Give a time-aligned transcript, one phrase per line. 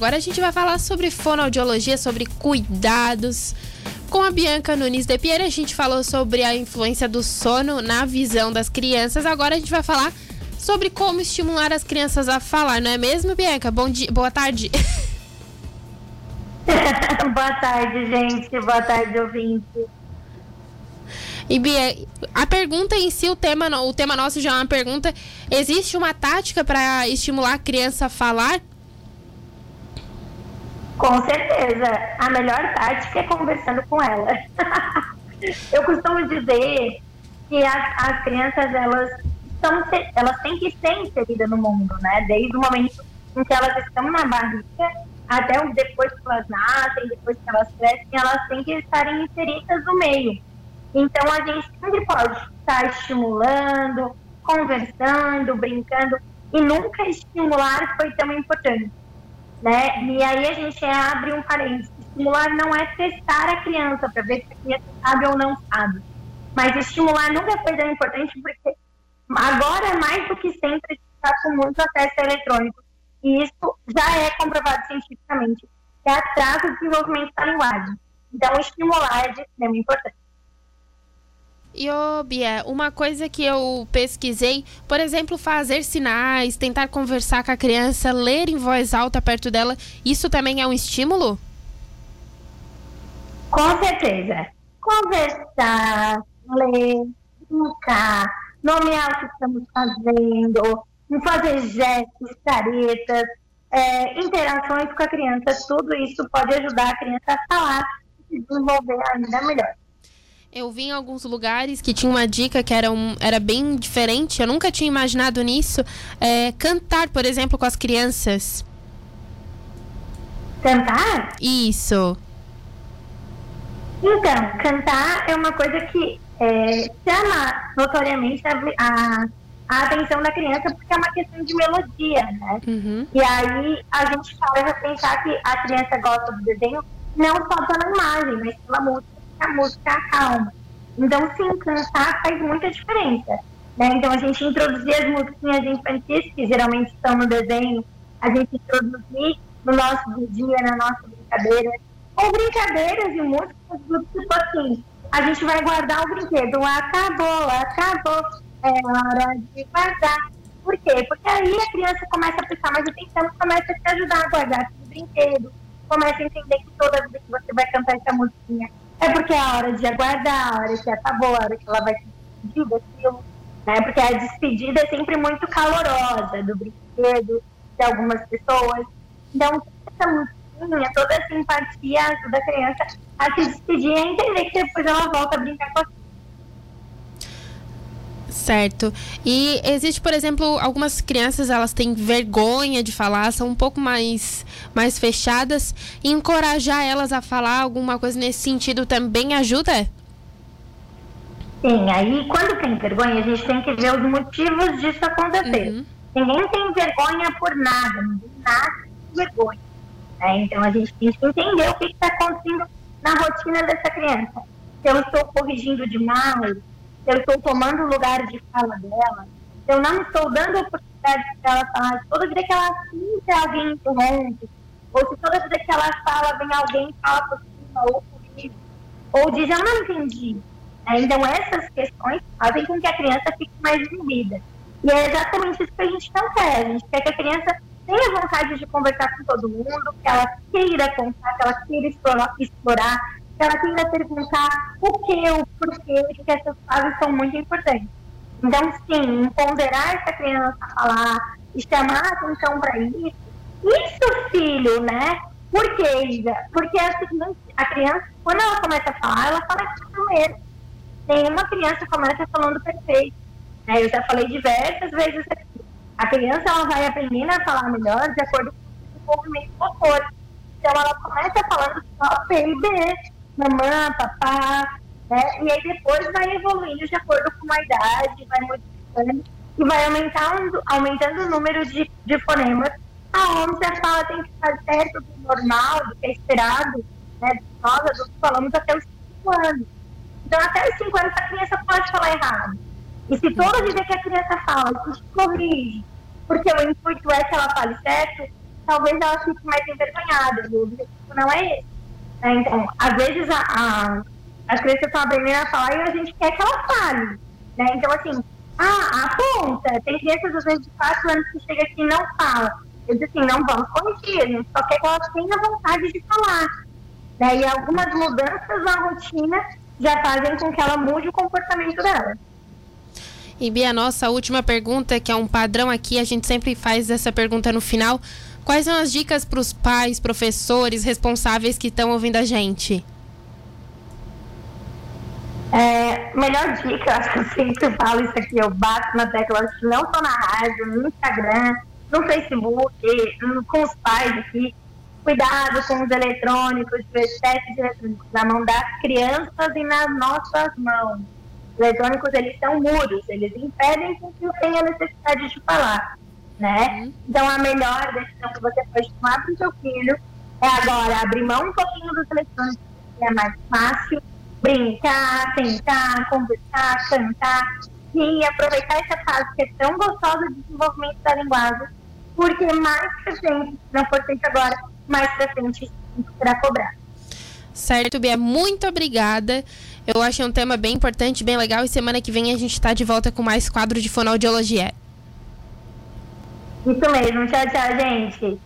[0.00, 3.52] Agora a gente vai falar sobre fonoaudiologia, sobre cuidados.
[4.08, 8.04] Com a Bianca Nunes de Pierre, a gente falou sobre a influência do sono na
[8.04, 9.26] visão das crianças.
[9.26, 10.12] Agora a gente vai falar
[10.56, 13.72] sobre como estimular as crianças a falar, não é mesmo, Bianca?
[13.72, 14.70] Bom dia, boa tarde.
[17.34, 18.50] boa tarde, gente.
[18.50, 19.84] Boa tarde, ouvinte.
[21.50, 21.98] E Bia,
[22.32, 25.12] a pergunta em si, o tema, o tema nosso já é uma pergunta.
[25.50, 28.60] Existe uma tática para estimular a criança a falar?
[30.98, 31.86] Com certeza.
[32.18, 34.32] A melhor tática é conversando com ela.
[35.72, 37.00] Eu costumo dizer
[37.48, 39.10] que as, as crianças, elas,
[39.60, 39.84] são,
[40.16, 42.24] elas têm que ser inseridas no mundo, né?
[42.26, 43.04] Desde o momento
[43.36, 48.08] em que elas estão na barriga até depois que elas nascem, depois que elas crescem,
[48.12, 50.42] elas têm que estarem inseridas no meio.
[50.94, 56.16] Então, a gente sempre pode estar estimulando, conversando, brincando,
[56.52, 58.90] e nunca estimular foi tão importante
[59.62, 60.04] né?
[60.04, 61.90] E aí a gente abre um parênteses.
[61.98, 66.02] Estimular não é testar a criança para ver se a criança sabe ou não sabe.
[66.54, 68.76] Mas estimular nunca foi tão importante porque
[69.36, 72.82] agora, mais do que sempre, está com muito acesso eletrônico.
[73.22, 75.68] E isso já é comprovado cientificamente,
[76.04, 77.94] que atrasa o desenvolvimento da linguagem.
[78.32, 80.17] Então, estimular é de extrema importância.
[81.80, 87.52] E, ô, Bia, uma coisa que eu pesquisei, por exemplo, fazer sinais, tentar conversar com
[87.52, 91.38] a criança, ler em voz alta perto dela, isso também é um estímulo?
[93.48, 94.48] Com certeza.
[94.80, 96.20] Conversar,
[96.50, 97.06] ler,
[97.48, 98.26] brincar,
[98.60, 100.84] nomear o que estamos fazendo,
[101.22, 103.22] fazer gestos, caretas,
[103.70, 107.84] é, interações com a criança, tudo isso pode ajudar a criança a falar
[108.32, 109.74] e desenvolver ainda melhor.
[110.50, 114.40] Eu vi em alguns lugares que tinha uma dica que era, um, era bem diferente,
[114.40, 115.84] eu nunca tinha imaginado nisso.
[116.18, 118.64] É, cantar, por exemplo, com as crianças.
[120.62, 121.36] Cantar?
[121.38, 122.16] Isso.
[124.02, 129.26] Então, cantar é uma coisa que é, chama notoriamente a, a,
[129.68, 132.60] a, atenção da criança porque é uma questão de melodia, né?
[132.66, 133.06] Uhum.
[133.12, 136.82] E aí a gente para pensar que a criança gosta do desenho
[137.16, 140.52] não só pela imagem, mas pela música a música acalma.
[140.96, 143.38] Então, sim, cantar faz muita diferença.
[143.76, 143.86] Né?
[143.94, 147.84] Então, a gente introduzir as musiquinhas infantis, que geralmente estão no desenho,
[148.20, 151.70] a gente introduzir no nosso dia, na nossa brincadeira,
[152.16, 158.22] ou brincadeiras e músicas do tipo assim, a gente vai guardar o brinquedo, acabou, acabou,
[158.64, 160.30] é hora de guardar.
[160.64, 161.06] Por quê?
[161.08, 164.72] Porque aí a criança começa a prestar mais atenção, começa a te ajudar a guardar
[164.84, 165.52] o brinquedo,
[165.88, 168.68] começa a entender que toda vez que você vai cantar essa musiquinha,
[169.00, 171.80] é porque é a hora de aguardar, a hora que acabou, a hora que ela
[171.80, 172.06] vai se
[172.42, 173.24] despedir daquilo,
[173.66, 173.80] né?
[173.82, 177.42] Porque a despedida é sempre muito calorosa do brinquedo,
[177.78, 178.86] de algumas pessoas.
[179.34, 182.86] Então, essa musiquinha, toda essa empatia ajuda a criança
[183.18, 185.84] a se despedir e a entender que depois ela volta a brincar com a
[188.38, 188.92] Certo.
[189.26, 194.46] E existe, por exemplo, algumas crianças, elas têm vergonha de falar, são um pouco mais,
[194.74, 195.74] mais fechadas.
[196.02, 199.72] Encorajar elas a falar alguma coisa nesse sentido também ajuda?
[201.60, 205.70] Sim, aí quando tem vergonha, a gente tem que ver os motivos disso acontecer.
[205.70, 205.84] Uhum.
[206.14, 209.60] Ninguém tem vergonha por nada, ninguém nasce com vergonha.
[210.20, 210.38] Né?
[210.44, 212.64] Então a gente tem que entender o que está acontecendo
[213.02, 214.42] na rotina dessa criança.
[214.80, 216.56] Se eu estou corrigindo demais,
[217.10, 219.26] eu estou tomando o lugar de fala dela,
[219.66, 224.50] eu não estou dando oportunidade para ela falar, toda vida que ela assiste alguém interrompe,
[224.92, 228.02] ou se toda vida que ela fala, vem alguém fala por cima ou
[229.12, 230.36] ou diz, eu não entendi.
[230.86, 234.40] É, então, essas questões fazem com que a criança fique mais inibida.
[234.84, 236.56] E é exatamente isso que a gente não quer.
[236.56, 240.26] A gente quer que a criança tenha vontade de conversar com todo mundo, que ela
[240.52, 246.32] queira contar, que ela queira explorar, explorar ela tenta perguntar o que, o porquê, porque
[246.32, 247.88] essas fases são muito importantes.
[248.42, 253.12] Então, sim, empoderar essa criança a falar e chamar a atenção para isso.
[253.64, 255.20] Isso, filho, né?
[255.50, 256.34] Por quê, Isa?
[256.52, 260.36] Porque seguinte, a criança, quando ela começa a falar, ela fala primeiro.
[261.08, 263.16] Nenhuma criança começa falando perfeito.
[263.66, 263.82] Né?
[263.82, 265.64] Eu já falei diversas vezes aqui.
[265.96, 270.06] A criança ela vai aprendendo a falar melhor de acordo com o desenvolvimento motor.
[270.58, 272.94] Então, ela começa falando só P e B,
[273.38, 275.22] mamã, papá, né?
[275.42, 279.24] E aí depois vai evoluindo de acordo com a idade, vai modificando
[279.58, 282.70] e vai aumentando, aumentando o número de, de fonemas,
[283.12, 286.84] aonde a fala tem que estar perto do normal, do que é esperado,
[287.20, 287.38] né?
[287.62, 288.84] Nós adultos falamos até os
[289.22, 289.66] 5 anos.
[290.26, 292.58] Então, até os 5 anos, a criança pode falar errado.
[293.10, 295.84] E se toda vida que a criança fala, a gente corrige,
[296.26, 298.30] porque o intuito é que ela fale certo,
[298.66, 300.48] talvez ela fique mais envergonhada.
[300.52, 301.77] O objetivo não é esse.
[302.22, 302.34] Né?
[302.34, 304.02] Então, às vezes a, a,
[304.48, 307.18] as crianças estão aprendendo a falar e a gente quer que ela fale.
[307.56, 307.66] Né?
[307.74, 308.24] Então, assim,
[308.58, 309.80] ah, aponta.
[309.82, 312.52] Tem crianças, às vezes, de 4 anos que chega aqui e não fala.
[312.88, 316.04] Eu disse assim, não vamos corrigir, a gente só quer que ela tenha vontade de
[316.08, 316.46] falar.
[317.20, 317.36] Né?
[317.36, 319.44] E algumas mudanças na rotina
[319.78, 322.16] já fazem com que ela mude o comportamento dela.
[323.40, 327.12] E Bia, nossa última pergunta, que é um padrão aqui, a gente sempre faz essa
[327.12, 328.00] pergunta no final.
[328.44, 332.84] Quais são as dicas para os pais, professores, responsáveis que estão ouvindo a gente?
[335.52, 339.80] É, melhor dica, acho que eu sempre falo isso aqui, eu bato na tecla, não
[339.80, 341.54] só na rádio, no Instagram,
[341.92, 342.74] no Facebook,
[343.46, 344.52] com os pais aqui.
[345.04, 351.00] Cuidado com os eletrônicos, os testes eletrônicos na mão das crianças e nas nossas mãos
[351.58, 355.98] eletrônicos eles são mudos, eles impedem que eu tenha necessidade de falar,
[356.38, 356.66] né?
[356.68, 356.92] Uhum.
[357.08, 359.98] Então a melhor decisão que você pode tomar para o seu filho
[360.40, 362.58] é agora abrir mão um pouquinho dos eletrônicos,
[362.98, 364.02] que é mais fácil,
[364.42, 367.42] brincar, tentar, conversar, cantar
[367.94, 371.68] e aproveitar essa fase que é tão gostosa de desenvolvimento da linguagem,
[372.14, 374.56] porque mais pra frente, se não for feito agora,
[374.86, 375.70] mais pra frente
[376.18, 376.78] será cobrado.
[377.52, 379.44] Certo, Bia, muito obrigada.
[379.90, 381.64] Eu achei um tema bem importante, bem legal.
[381.64, 384.74] E semana que vem a gente está de volta com mais quadro de fonoaudiologia.
[386.66, 387.26] Isso mesmo.
[387.26, 388.38] Tchau, tchau, gente.